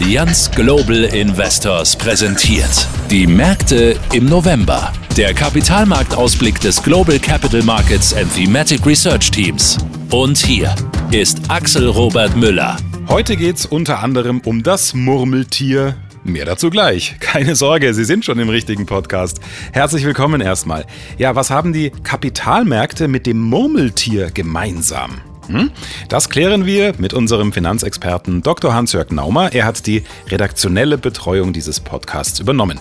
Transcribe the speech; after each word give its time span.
Allianz 0.00 0.48
Global 0.52 1.04
Investors 1.04 1.96
präsentiert. 1.96 2.86
Die 3.10 3.26
Märkte 3.26 3.98
im 4.12 4.26
November. 4.26 4.92
Der 5.16 5.34
Kapitalmarktausblick 5.34 6.60
des 6.60 6.80
Global 6.80 7.18
Capital 7.18 7.62
Markets 7.62 8.14
and 8.14 8.32
Thematic 8.32 8.86
Research 8.86 9.32
Teams. 9.32 9.76
Und 10.12 10.38
hier 10.38 10.72
ist 11.10 11.40
Axel 11.48 11.88
Robert 11.88 12.36
Müller. 12.36 12.76
Heute 13.08 13.36
geht's 13.36 13.66
unter 13.66 13.98
anderem 13.98 14.40
um 14.44 14.62
das 14.62 14.94
Murmeltier. 14.94 15.96
Mehr 16.22 16.44
dazu 16.44 16.70
gleich. 16.70 17.16
Keine 17.18 17.56
Sorge, 17.56 17.92
Sie 17.92 18.04
sind 18.04 18.24
schon 18.24 18.38
im 18.38 18.50
richtigen 18.50 18.86
Podcast. 18.86 19.40
Herzlich 19.72 20.04
willkommen 20.04 20.40
erstmal. 20.40 20.86
Ja, 21.18 21.34
was 21.34 21.50
haben 21.50 21.72
die 21.72 21.90
Kapitalmärkte 21.90 23.08
mit 23.08 23.26
dem 23.26 23.40
Murmeltier 23.40 24.30
gemeinsam? 24.30 25.22
Hm? 25.48 25.70
Das 26.08 26.28
klären 26.28 26.66
wir 26.66 26.94
mit 26.98 27.14
unserem 27.14 27.52
Finanzexperten 27.52 28.42
Dr. 28.42 28.74
Hans-Jörg 28.74 29.10
Naumer. 29.10 29.52
Er 29.52 29.64
hat 29.64 29.86
die 29.86 30.04
redaktionelle 30.28 30.98
Betreuung 30.98 31.52
dieses 31.52 31.80
Podcasts 31.80 32.38
übernommen. 32.38 32.80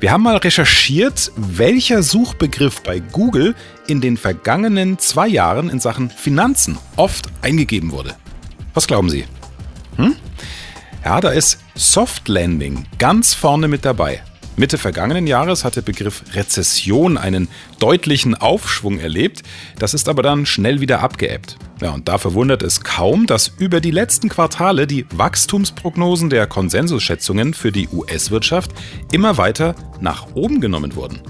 Wir 0.00 0.12
haben 0.12 0.22
mal 0.22 0.36
recherchiert, 0.36 1.32
welcher 1.36 2.02
Suchbegriff 2.02 2.82
bei 2.82 3.00
Google 3.00 3.54
in 3.86 4.00
den 4.00 4.16
vergangenen 4.16 4.98
zwei 4.98 5.26
Jahren 5.26 5.68
in 5.68 5.80
Sachen 5.80 6.08
Finanzen 6.08 6.78
oft 6.96 7.26
eingegeben 7.42 7.90
wurde. 7.90 8.14
Was 8.74 8.86
glauben 8.86 9.10
Sie? 9.10 9.24
Hm? 9.96 10.16
Ja, 11.04 11.20
da 11.20 11.30
ist 11.30 11.58
Soft 11.74 12.28
Landing 12.28 12.86
ganz 12.98 13.34
vorne 13.34 13.68
mit 13.68 13.84
dabei. 13.84 14.22
Mitte 14.56 14.78
vergangenen 14.78 15.26
Jahres 15.26 15.64
hat 15.64 15.74
der 15.74 15.82
Begriff 15.82 16.22
Rezession 16.32 17.18
einen 17.18 17.48
deutlichen 17.80 18.36
Aufschwung 18.36 19.00
erlebt. 19.00 19.42
Das 19.80 19.94
ist 19.94 20.08
aber 20.08 20.22
dann 20.22 20.46
schnell 20.46 20.80
wieder 20.80 21.00
abgeebbt. 21.00 21.56
Ja, 21.80 21.90
und 21.90 22.08
da 22.08 22.18
verwundert 22.18 22.62
es 22.62 22.82
kaum, 22.82 23.26
dass 23.26 23.52
über 23.58 23.80
die 23.80 23.90
letzten 23.90 24.28
Quartale 24.28 24.86
die 24.86 25.06
Wachstumsprognosen 25.12 26.30
der 26.30 26.46
Konsensusschätzungen 26.46 27.52
für 27.52 27.72
die 27.72 27.88
US-Wirtschaft 27.88 28.70
immer 29.10 29.36
weiter 29.38 29.74
nach 30.00 30.28
oben 30.34 30.60
genommen 30.60 30.94
wurden. 30.94 31.20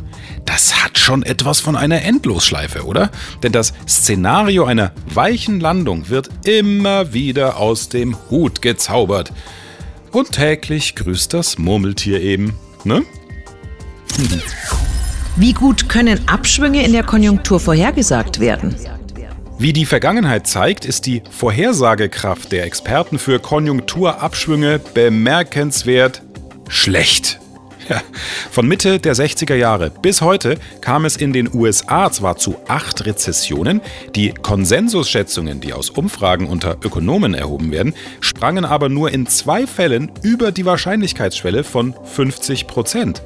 Das 0.45 0.85
hat 0.85 0.99
schon 0.99 1.23
etwas 1.23 1.61
von 1.61 1.77
einer 1.77 2.03
Endlosschleife, 2.03 2.85
oder? 2.85 3.11
Denn 3.43 3.53
das 3.53 3.73
Szenario 3.89 4.65
einer 4.65 4.93
weichen 5.07 5.61
Landung 5.61 6.11
wird 6.11 6.29
immer 6.45 7.15
wieder 7.15 7.57
aus 7.57 7.89
dem 7.89 8.17
Hut 8.31 8.61
gezaubert. 8.61 9.33
Und 10.13 10.33
täglich 10.33 10.95
grüßt 10.95 11.33
das 11.33 11.59
Murmeltier 11.59 12.21
eben. 12.21 12.55
Ne? 12.85 13.03
Wie 15.37 15.55
gut 15.55 15.89
können 15.89 16.29
Abschwünge 16.29 16.85
in 16.85 16.93
der 16.93 17.03
Konjunktur 17.03 17.59
vorhergesagt 17.59 18.39
werden? 18.39 18.77
Wie 19.57 19.73
die 19.73 19.87
Vergangenheit 19.87 20.49
zeigt, 20.49 20.85
ist 20.85 21.07
die 21.07 21.23
Vorhersagekraft 21.31 22.51
der 22.51 22.65
Experten 22.65 23.21
für 23.21 23.39
Konjunkturabschwünge 23.39 24.81
bemerkenswert 24.81 26.23
schlecht. 26.69 27.39
Ja, 27.89 28.01
von 28.51 28.67
Mitte 28.67 28.99
der 28.99 29.15
60er 29.15 29.55
Jahre 29.55 29.91
bis 29.91 30.23
heute 30.23 30.57
kam 30.81 31.05
es 31.05 31.17
in 31.17 31.33
den 31.33 31.55
USA 31.55 32.11
zwar 32.11 32.37
zu 32.37 32.57
acht 32.67 33.05
Rezessionen, 33.05 33.81
die 34.15 34.33
Konsensusschätzungen, 34.33 35.61
die 35.61 35.73
aus 35.73 35.91
Umfragen 35.91 36.47
unter 36.47 36.79
Ökonomen 36.83 37.35
erhoben 37.35 37.71
werden, 37.71 37.95
sprangen 38.21 38.65
aber 38.65 38.89
nur 38.89 39.13
in 39.13 39.27
zwei 39.27 39.67
Fällen 39.67 40.11
über 40.23 40.51
die 40.51 40.65
Wahrscheinlichkeitsschwelle 40.65 41.63
von 41.63 41.95
50 42.05 42.67
Prozent. 42.67 43.23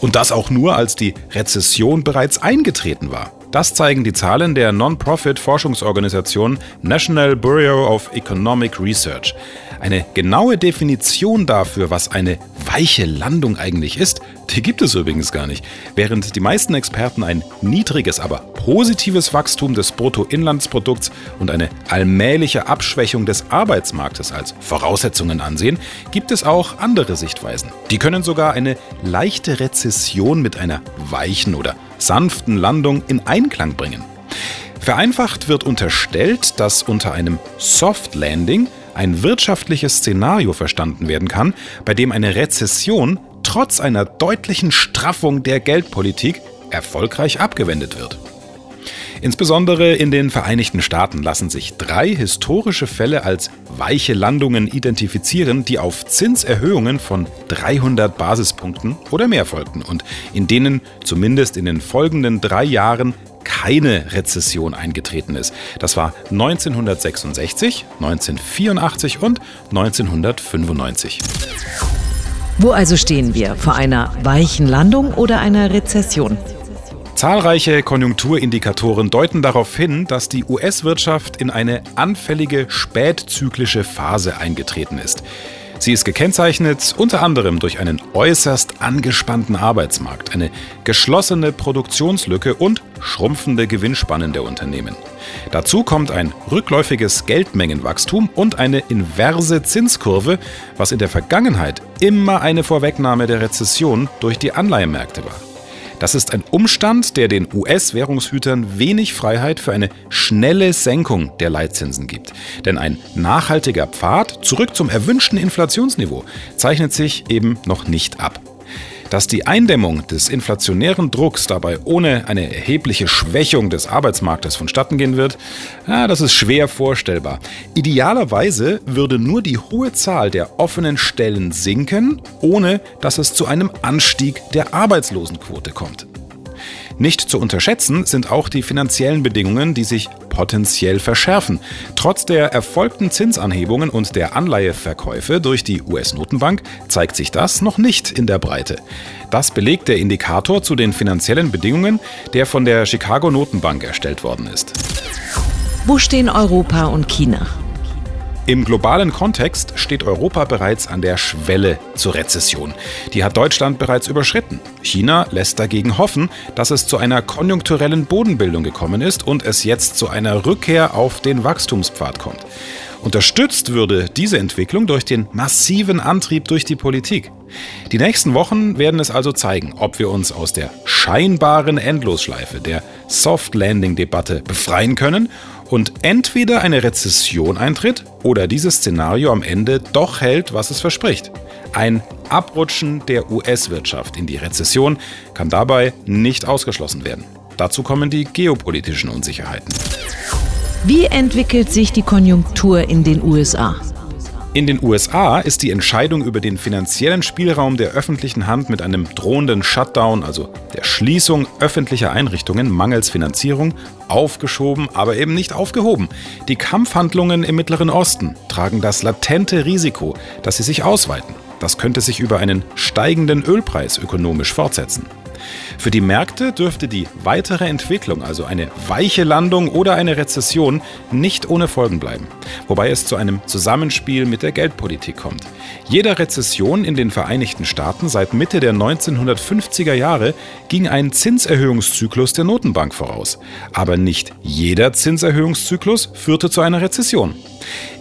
Und 0.00 0.14
das 0.16 0.32
auch 0.32 0.50
nur, 0.50 0.76
als 0.76 0.96
die 0.96 1.14
Rezession 1.32 2.04
bereits 2.04 2.40
eingetreten 2.40 3.10
war. 3.10 3.32
Das 3.54 3.72
zeigen 3.72 4.02
die 4.02 4.12
Zahlen 4.12 4.56
der 4.56 4.72
Non-Profit-Forschungsorganisation 4.72 6.58
National 6.82 7.36
Bureau 7.36 7.86
of 7.86 8.10
Economic 8.12 8.80
Research. 8.80 9.32
Eine 9.78 10.04
genaue 10.12 10.58
Definition 10.58 11.46
dafür, 11.46 11.88
was 11.88 12.10
eine 12.10 12.38
weiche 12.66 13.04
Landung 13.04 13.56
eigentlich 13.56 13.96
ist, 13.96 14.22
die 14.50 14.60
gibt 14.60 14.82
es 14.82 14.96
übrigens 14.96 15.30
gar 15.30 15.46
nicht. 15.46 15.64
Während 15.94 16.34
die 16.34 16.40
meisten 16.40 16.74
Experten 16.74 17.22
ein 17.22 17.44
niedriges, 17.62 18.18
aber 18.18 18.42
positives 18.64 19.34
Wachstum 19.34 19.74
des 19.74 19.92
Bruttoinlandsprodukts 19.92 21.10
und 21.38 21.50
eine 21.50 21.68
allmähliche 21.90 22.66
Abschwächung 22.66 23.26
des 23.26 23.44
Arbeitsmarktes 23.50 24.32
als 24.32 24.54
Voraussetzungen 24.58 25.42
ansehen, 25.42 25.78
gibt 26.12 26.30
es 26.30 26.44
auch 26.44 26.78
andere 26.78 27.14
Sichtweisen. 27.16 27.70
Die 27.90 27.98
können 27.98 28.22
sogar 28.22 28.54
eine 28.54 28.78
leichte 29.02 29.60
Rezession 29.60 30.40
mit 30.40 30.56
einer 30.56 30.80
weichen 30.96 31.54
oder 31.54 31.76
sanften 31.98 32.56
Landung 32.56 33.02
in 33.06 33.26
Einklang 33.26 33.74
bringen. 33.74 34.02
Vereinfacht 34.80 35.48
wird 35.48 35.64
unterstellt, 35.64 36.58
dass 36.58 36.82
unter 36.82 37.12
einem 37.12 37.38
Soft 37.58 38.14
Landing 38.14 38.68
ein 38.94 39.22
wirtschaftliches 39.22 39.98
Szenario 39.98 40.54
verstanden 40.54 41.06
werden 41.06 41.28
kann, 41.28 41.52
bei 41.84 41.92
dem 41.92 42.12
eine 42.12 42.34
Rezession 42.34 43.20
trotz 43.42 43.78
einer 43.80 44.06
deutlichen 44.06 44.72
Straffung 44.72 45.42
der 45.42 45.60
Geldpolitik 45.60 46.40
erfolgreich 46.70 47.40
abgewendet 47.40 47.98
wird. 47.98 48.18
Insbesondere 49.24 49.94
in 49.94 50.10
den 50.10 50.28
Vereinigten 50.28 50.82
Staaten 50.82 51.22
lassen 51.22 51.48
sich 51.48 51.78
drei 51.78 52.14
historische 52.14 52.86
Fälle 52.86 53.24
als 53.24 53.50
weiche 53.74 54.12
Landungen 54.12 54.68
identifizieren, 54.68 55.64
die 55.64 55.78
auf 55.78 56.04
Zinserhöhungen 56.04 56.98
von 56.98 57.26
300 57.48 58.18
Basispunkten 58.18 58.96
oder 59.10 59.26
mehr 59.26 59.46
folgten 59.46 59.80
und 59.80 60.04
in 60.34 60.46
denen 60.46 60.82
zumindest 61.04 61.56
in 61.56 61.64
den 61.64 61.80
folgenden 61.80 62.42
drei 62.42 62.64
Jahren 62.64 63.14
keine 63.44 64.12
Rezession 64.12 64.74
eingetreten 64.74 65.36
ist. 65.36 65.54
Das 65.78 65.96
war 65.96 66.12
1966, 66.30 67.86
1984 68.00 69.22
und 69.22 69.40
1995. 69.70 71.20
Wo 72.58 72.72
also 72.72 72.98
stehen 72.98 73.32
wir? 73.32 73.56
Vor 73.56 73.74
einer 73.74 74.12
weichen 74.22 74.66
Landung 74.66 75.14
oder 75.14 75.40
einer 75.40 75.72
Rezession? 75.72 76.36
Zahlreiche 77.24 77.82
Konjunkturindikatoren 77.82 79.08
deuten 79.08 79.40
darauf 79.40 79.74
hin, 79.74 80.04
dass 80.06 80.28
die 80.28 80.44
US-Wirtschaft 80.44 81.38
in 81.38 81.48
eine 81.48 81.82
anfällige 81.94 82.66
spätzyklische 82.68 83.82
Phase 83.82 84.36
eingetreten 84.36 84.98
ist. 84.98 85.22
Sie 85.78 85.94
ist 85.94 86.04
gekennzeichnet 86.04 86.94
unter 86.98 87.22
anderem 87.22 87.60
durch 87.60 87.80
einen 87.80 88.02
äußerst 88.12 88.82
angespannten 88.82 89.56
Arbeitsmarkt, 89.56 90.34
eine 90.34 90.50
geschlossene 90.84 91.52
Produktionslücke 91.52 92.52
und 92.56 92.82
schrumpfende 93.00 93.66
Gewinnspannen 93.68 94.34
der 94.34 94.42
Unternehmen. 94.42 94.94
Dazu 95.50 95.82
kommt 95.82 96.10
ein 96.10 96.34
rückläufiges 96.50 97.24
Geldmengenwachstum 97.24 98.28
und 98.34 98.58
eine 98.58 98.80
inverse 98.90 99.62
Zinskurve, 99.62 100.38
was 100.76 100.92
in 100.92 100.98
der 100.98 101.08
Vergangenheit 101.08 101.80
immer 102.00 102.42
eine 102.42 102.64
Vorwegnahme 102.64 103.26
der 103.26 103.40
Rezession 103.40 104.10
durch 104.20 104.38
die 104.38 104.52
Anleihemärkte 104.52 105.24
war. 105.24 105.53
Das 106.04 106.14
ist 106.14 106.34
ein 106.34 106.44
Umstand, 106.50 107.16
der 107.16 107.28
den 107.28 107.48
US-Währungshütern 107.50 108.78
wenig 108.78 109.14
Freiheit 109.14 109.58
für 109.58 109.72
eine 109.72 109.88
schnelle 110.10 110.74
Senkung 110.74 111.32
der 111.40 111.48
Leitzinsen 111.48 112.08
gibt. 112.08 112.34
Denn 112.66 112.76
ein 112.76 112.98
nachhaltiger 113.14 113.86
Pfad 113.86 114.44
zurück 114.44 114.76
zum 114.76 114.90
erwünschten 114.90 115.38
Inflationsniveau 115.38 116.24
zeichnet 116.58 116.92
sich 116.92 117.30
eben 117.30 117.58
noch 117.64 117.88
nicht 117.88 118.20
ab. 118.20 118.53
Dass 119.14 119.28
die 119.28 119.46
Eindämmung 119.46 120.04
des 120.08 120.28
inflationären 120.28 121.08
Drucks 121.08 121.46
dabei 121.46 121.78
ohne 121.84 122.26
eine 122.26 122.52
erhebliche 122.52 123.06
Schwächung 123.06 123.70
des 123.70 123.86
Arbeitsmarktes 123.86 124.56
vonstatten 124.56 124.98
gehen 124.98 125.16
wird, 125.16 125.38
ja, 125.86 126.08
das 126.08 126.20
ist 126.20 126.34
schwer 126.34 126.66
vorstellbar. 126.66 127.38
Idealerweise 127.74 128.80
würde 128.86 129.20
nur 129.20 129.40
die 129.40 129.56
hohe 129.56 129.92
Zahl 129.92 130.32
der 130.32 130.58
offenen 130.58 130.96
Stellen 130.96 131.52
sinken, 131.52 132.22
ohne 132.40 132.80
dass 133.00 133.18
es 133.18 133.34
zu 133.34 133.46
einem 133.46 133.70
Anstieg 133.82 134.42
der 134.52 134.74
Arbeitslosenquote 134.74 135.70
kommt. 135.70 136.08
Nicht 136.98 137.20
zu 137.20 137.40
unterschätzen 137.40 138.06
sind 138.06 138.30
auch 138.30 138.48
die 138.48 138.62
finanziellen 138.62 139.22
Bedingungen, 139.22 139.74
die 139.74 139.84
sich 139.84 140.08
potenziell 140.28 141.00
verschärfen. 141.00 141.60
Trotz 141.96 142.24
der 142.24 142.52
erfolgten 142.52 143.10
Zinsanhebungen 143.10 143.90
und 143.90 144.14
der 144.14 144.36
Anleiheverkäufe 144.36 145.40
durch 145.40 145.64
die 145.64 145.82
US-Notenbank 145.82 146.62
zeigt 146.88 147.16
sich 147.16 147.30
das 147.30 147.62
noch 147.62 147.78
nicht 147.78 148.12
in 148.12 148.26
der 148.26 148.38
Breite. 148.38 148.76
Das 149.30 149.50
belegt 149.50 149.88
der 149.88 149.98
Indikator 149.98 150.62
zu 150.62 150.76
den 150.76 150.92
finanziellen 150.92 151.50
Bedingungen, 151.50 151.98
der 152.32 152.46
von 152.46 152.64
der 152.64 152.86
Chicago 152.86 153.30
Notenbank 153.30 153.82
erstellt 153.82 154.22
worden 154.22 154.46
ist. 154.46 154.72
Wo 155.86 155.98
stehen 155.98 156.28
Europa 156.28 156.84
und 156.84 157.08
China? 157.08 157.46
Im 158.46 158.66
globalen 158.66 159.10
Kontext 159.10 159.72
steht 159.76 160.02
Europa 160.02 160.44
bereits 160.44 160.86
an 160.86 161.00
der 161.00 161.16
Schwelle 161.16 161.78
zur 161.94 162.14
Rezession. 162.14 162.74
Die 163.14 163.24
hat 163.24 163.38
Deutschland 163.38 163.78
bereits 163.78 164.06
überschritten. 164.06 164.60
China 164.82 165.26
lässt 165.30 165.58
dagegen 165.58 165.96
hoffen, 165.96 166.28
dass 166.54 166.70
es 166.70 166.86
zu 166.86 166.98
einer 166.98 167.22
konjunkturellen 167.22 168.04
Bodenbildung 168.04 168.62
gekommen 168.62 169.00
ist 169.00 169.26
und 169.26 169.44
es 169.44 169.64
jetzt 169.64 169.96
zu 169.96 170.10
einer 170.10 170.44
Rückkehr 170.44 170.94
auf 170.94 171.22
den 171.22 171.42
Wachstumspfad 171.42 172.18
kommt. 172.18 172.44
Unterstützt 173.00 173.72
würde 173.72 174.10
diese 174.14 174.38
Entwicklung 174.38 174.86
durch 174.86 175.06
den 175.06 175.26
massiven 175.32 176.00
Antrieb 176.00 176.48
durch 176.48 176.66
die 176.66 176.76
Politik. 176.76 177.30
Die 177.92 177.98
nächsten 177.98 178.34
Wochen 178.34 178.78
werden 178.78 179.00
es 179.00 179.10
also 179.10 179.32
zeigen, 179.32 179.74
ob 179.78 179.98
wir 179.98 180.10
uns 180.10 180.32
aus 180.32 180.52
der 180.52 180.70
scheinbaren 180.84 181.78
Endlosschleife 181.78 182.60
der 182.60 182.82
Soft 183.06 183.54
Landing 183.54 183.94
Debatte 183.94 184.42
befreien 184.42 184.94
können 184.94 185.28
und 185.70 185.92
entweder 186.02 186.62
eine 186.62 186.82
Rezession 186.82 187.56
eintritt 187.56 188.04
oder 188.22 188.46
dieses 188.46 188.76
Szenario 188.76 189.32
am 189.32 189.42
Ende 189.42 189.80
doch 189.80 190.20
hält, 190.20 190.52
was 190.52 190.70
es 190.70 190.80
verspricht. 190.80 191.30
Ein 191.72 192.02
Abrutschen 192.28 193.04
der 193.06 193.30
US-Wirtschaft 193.30 194.16
in 194.16 194.26
die 194.26 194.36
Rezession 194.36 194.98
kann 195.34 195.50
dabei 195.50 195.92
nicht 196.06 196.46
ausgeschlossen 196.46 197.04
werden. 197.04 197.24
Dazu 197.56 197.82
kommen 197.82 198.10
die 198.10 198.24
geopolitischen 198.24 199.10
Unsicherheiten. 199.10 199.72
Wie 200.84 201.06
entwickelt 201.06 201.72
sich 201.72 201.92
die 201.92 202.02
Konjunktur 202.02 202.88
in 202.88 203.04
den 203.04 203.22
USA? 203.22 203.76
In 204.54 204.68
den 204.68 204.80
USA 204.80 205.40
ist 205.40 205.64
die 205.64 205.72
Entscheidung 205.72 206.22
über 206.22 206.40
den 206.40 206.58
finanziellen 206.58 207.24
Spielraum 207.24 207.76
der 207.76 207.90
öffentlichen 207.90 208.46
Hand 208.46 208.70
mit 208.70 208.82
einem 208.82 209.12
drohenden 209.12 209.64
Shutdown, 209.64 210.22
also 210.22 210.48
der 210.72 210.84
Schließung 210.84 211.48
öffentlicher 211.58 212.12
Einrichtungen 212.12 212.70
mangels 212.70 213.10
Finanzierung, 213.10 213.74
aufgeschoben, 214.06 214.88
aber 214.94 215.16
eben 215.16 215.34
nicht 215.34 215.52
aufgehoben. 215.52 216.08
Die 216.46 216.54
Kampfhandlungen 216.54 217.42
im 217.42 217.56
Mittleren 217.56 217.90
Osten 217.90 218.36
tragen 218.48 218.80
das 218.80 219.02
latente 219.02 219.64
Risiko, 219.64 220.14
dass 220.44 220.58
sie 220.58 220.62
sich 220.62 220.84
ausweiten. 220.84 221.34
Das 221.58 221.76
könnte 221.76 222.00
sich 222.00 222.20
über 222.20 222.38
einen 222.38 222.62
steigenden 222.76 223.42
Ölpreis 223.42 223.98
ökonomisch 223.98 224.52
fortsetzen. 224.52 225.06
Für 225.78 225.90
die 225.90 226.00
Märkte 226.00 226.52
dürfte 226.52 226.88
die 226.88 227.06
weitere 227.22 227.66
Entwicklung, 227.66 228.22
also 228.22 228.44
eine 228.44 228.68
weiche 228.86 229.24
Landung 229.24 229.68
oder 229.68 229.94
eine 229.94 230.16
Rezession, 230.16 230.82
nicht 231.10 231.48
ohne 231.48 231.68
Folgen 231.68 232.00
bleiben, 232.00 232.26
wobei 232.68 232.90
es 232.90 233.06
zu 233.06 233.16
einem 233.16 233.40
Zusammenspiel 233.46 234.26
mit 234.26 234.42
der 234.42 234.52
Geldpolitik 234.52 235.16
kommt. 235.16 235.42
Jeder 235.88 236.18
Rezession 236.18 236.84
in 236.84 236.94
den 236.94 237.10
Vereinigten 237.10 237.64
Staaten 237.64 238.08
seit 238.08 238.34
Mitte 238.34 238.60
der 238.60 238.72
1950er 238.72 239.94
Jahre 239.94 240.34
ging 240.68 240.88
ein 240.88 241.12
Zinserhöhungszyklus 241.12 242.32
der 242.32 242.44
Notenbank 242.44 242.94
voraus, 242.94 243.38
aber 243.72 243.96
nicht 243.96 244.32
jeder 244.42 244.92
Zinserhöhungszyklus 244.92 246.10
führte 246.14 246.50
zu 246.50 246.60
einer 246.60 246.80
Rezession. 246.80 247.34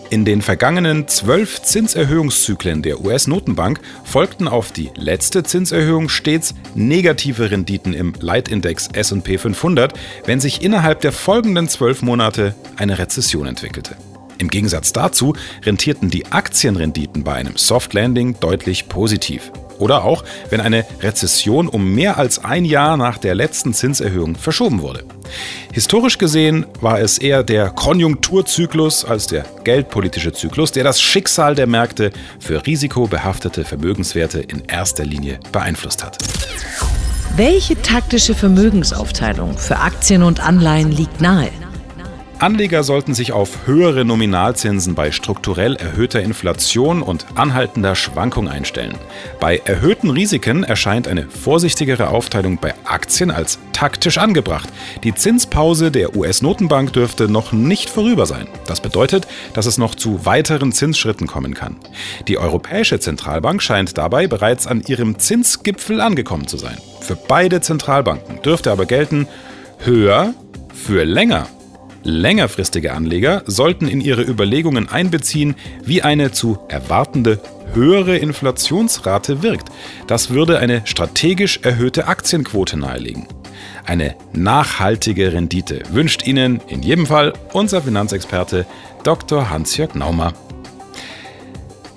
In 0.09 0.25
den 0.25 0.43
vergangenen 0.43 1.07
zwölf 1.07 1.63
Zinserhöhungszyklen 1.63 2.83
der 2.83 3.01
US-Notenbank 3.01 3.79
folgten 4.03 4.47
auf 4.47 4.71
die 4.71 4.91
letzte 4.95 5.43
Zinserhöhung 5.43 6.07
stets 6.07 6.53
negative 6.75 7.49
Renditen 7.49 7.93
im 7.93 8.13
Leitindex 8.19 8.89
SP 8.93 9.39
500, 9.39 9.93
wenn 10.25 10.39
sich 10.39 10.61
innerhalb 10.61 11.01
der 11.01 11.13
folgenden 11.13 11.67
zwölf 11.67 12.03
Monate 12.03 12.53
eine 12.77 12.99
Rezession 12.99 13.47
entwickelte. 13.47 13.95
Im 14.37 14.49
Gegensatz 14.49 14.93
dazu 14.93 15.35
rentierten 15.65 16.09
die 16.09 16.31
Aktienrenditen 16.31 17.23
bei 17.23 17.33
einem 17.33 17.57
Soft 17.57 17.93
Landing 17.93 18.39
deutlich 18.39 18.89
positiv. 18.89 19.51
Oder 19.83 20.05
auch, 20.05 20.23
wenn 20.49 20.61
eine 20.61 20.85
Rezession 21.01 21.67
um 21.67 21.93
mehr 21.93 22.17
als 22.17 22.41
ein 22.45 22.63
Jahr 22.63 22.95
nach 22.95 23.17
der 23.17 23.35
letzten 23.35 23.73
Zinserhöhung 23.73 24.37
verschoben 24.37 24.81
wurde. 24.81 25.03
Historisch 25.73 26.17
gesehen 26.17 26.65
war 26.79 27.01
es 27.01 27.17
eher 27.17 27.43
der 27.43 27.69
Konjunkturzyklus 27.69 29.03
als 29.03 29.27
der 29.27 29.45
geldpolitische 29.65 30.31
Zyklus, 30.31 30.71
der 30.71 30.85
das 30.85 31.01
Schicksal 31.01 31.55
der 31.55 31.67
Märkte 31.67 32.11
für 32.39 32.65
risikobehaftete 32.65 33.65
Vermögenswerte 33.65 34.39
in 34.39 34.63
erster 34.67 35.03
Linie 35.03 35.41
beeinflusst 35.51 36.01
hat. 36.01 36.17
Welche 37.35 37.81
taktische 37.81 38.35
Vermögensaufteilung 38.35 39.57
für 39.57 39.79
Aktien 39.79 40.23
und 40.23 40.39
Anleihen 40.39 40.93
liegt 40.93 41.19
nahe? 41.19 41.49
Anleger 42.39 42.83
sollten 42.83 43.13
sich 43.13 43.31
auf 43.31 43.67
höhere 43.67 44.03
Nominalzinsen 44.03 44.95
bei 44.95 45.11
strukturell 45.11 45.75
erhöhter 45.75 46.21
Inflation 46.21 47.01
und 47.01 47.25
anhaltender 47.35 47.95
Schwankung 47.95 48.49
einstellen. 48.49 48.97
Bei 49.39 49.61
erhöhten 49.63 50.09
Risiken 50.09 50.63
erscheint 50.63 51.07
eine 51.07 51.29
vorsichtigere 51.29 52.09
Aufteilung 52.09 52.57
bei 52.57 52.73
Aktien 52.83 53.31
als 53.31 53.59
taktisch 53.71 54.17
angebracht. 54.17 54.69
Die 55.03 55.15
Zinspause 55.15 55.89
der 55.89 56.15
US-Notenbank 56.15 56.91
dürfte 56.91 57.29
noch 57.29 57.53
nicht 57.53 57.89
vorüber 57.89 58.25
sein. 58.25 58.47
Das 58.65 58.81
bedeutet, 58.81 59.27
dass 59.53 59.65
es 59.65 59.77
noch 59.77 59.95
zu 59.95 60.25
weiteren 60.25 60.73
Zinsschritten 60.73 61.27
kommen 61.27 61.53
kann. 61.53 61.77
Die 62.27 62.37
Europäische 62.37 62.99
Zentralbank 62.99 63.61
scheint 63.61 63.97
dabei 63.97 64.27
bereits 64.27 64.67
an 64.67 64.81
ihrem 64.85 65.17
Zinsgipfel 65.17 66.01
angekommen 66.01 66.47
zu 66.47 66.57
sein. 66.57 66.77
Für 66.99 67.15
beide 67.15 67.61
Zentralbanken 67.61 68.41
dürfte 68.41 68.71
aber 68.71 68.85
gelten, 68.85 69.27
höher 69.79 70.33
für 70.73 71.05
länger. 71.05 71.47
Längerfristige 72.03 72.93
Anleger 72.93 73.43
sollten 73.45 73.87
in 73.87 74.01
ihre 74.01 74.23
Überlegungen 74.23 74.89
einbeziehen, 74.89 75.55
wie 75.83 76.01
eine 76.01 76.31
zu 76.31 76.59
erwartende 76.67 77.39
höhere 77.73 78.17
Inflationsrate 78.17 79.41
wirkt. 79.41 79.69
Das 80.07 80.29
würde 80.29 80.59
eine 80.59 80.81
strategisch 80.85 81.59
erhöhte 81.63 82.07
Aktienquote 82.07 82.77
nahelegen. 82.77 83.27
Eine 83.85 84.15
nachhaltige 84.33 85.33
Rendite 85.33 85.83
wünscht 85.91 86.25
Ihnen 86.25 86.61
in 86.67 86.83
jedem 86.83 87.05
Fall 87.05 87.33
unser 87.53 87.81
Finanzexperte 87.81 88.65
Dr. 89.03 89.49
Hans-Jörg 89.49 89.95
Naumer. 89.95 90.33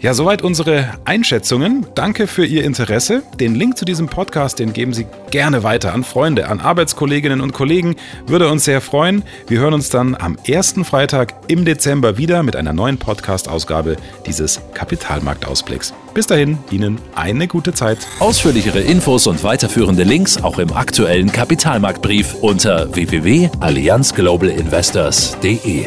Ja, 0.01 0.13
soweit 0.13 0.43
unsere 0.43 0.91
Einschätzungen. 1.05 1.87
Danke 1.95 2.27
für 2.27 2.45
Ihr 2.45 2.65
Interesse. 2.65 3.23
Den 3.41 3.55
Link 3.55 3.79
zu 3.79 3.87
diesem 3.87 4.09
Podcast, 4.09 4.59
den 4.59 4.75
geben 4.75 4.93
Sie 4.93 5.07
gerne 5.31 5.63
weiter 5.63 5.95
an 5.95 6.05
Freunde, 6.05 6.49
an 6.49 6.61
Arbeitskolleginnen 6.61 7.41
und 7.41 7.55
Kollegen. 7.55 7.97
Würde 8.27 8.49
uns 8.49 8.65
sehr 8.65 8.83
freuen. 8.83 9.23
Wir 9.49 9.61
hören 9.61 9.75
uns 9.75 9.89
dann 9.89 10.15
am 10.15 10.37
ersten 10.47 10.85
Freitag 10.85 11.33
im 11.49 11.65
Dezember 11.65 12.19
wieder 12.19 12.43
mit 12.43 12.57
einer 12.57 12.75
neuen 12.75 12.99
Podcast-Ausgabe 12.99 13.97
dieses 14.27 14.61
Kapitalmarktausblicks. 14.75 15.95
Bis 16.13 16.27
dahin, 16.27 16.59
Ihnen 16.71 16.99
eine 17.15 17.49
gute 17.49 17.73
Zeit. 17.73 18.07
Ausführlichere 18.21 18.81
Infos 18.81 19.27
und 19.27 19.43
weiterführende 19.45 20.03
Links 20.03 20.43
auch 20.43 20.59
im 20.59 20.75
aktuellen 20.75 21.33
Kapitalmarktbrief 21.33 22.35
unter 22.43 22.95
www.allianzglobalinvestors.de. 22.95 25.87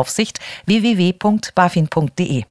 Aufsicht 0.01 0.39
www.bafin.de. 0.65 2.50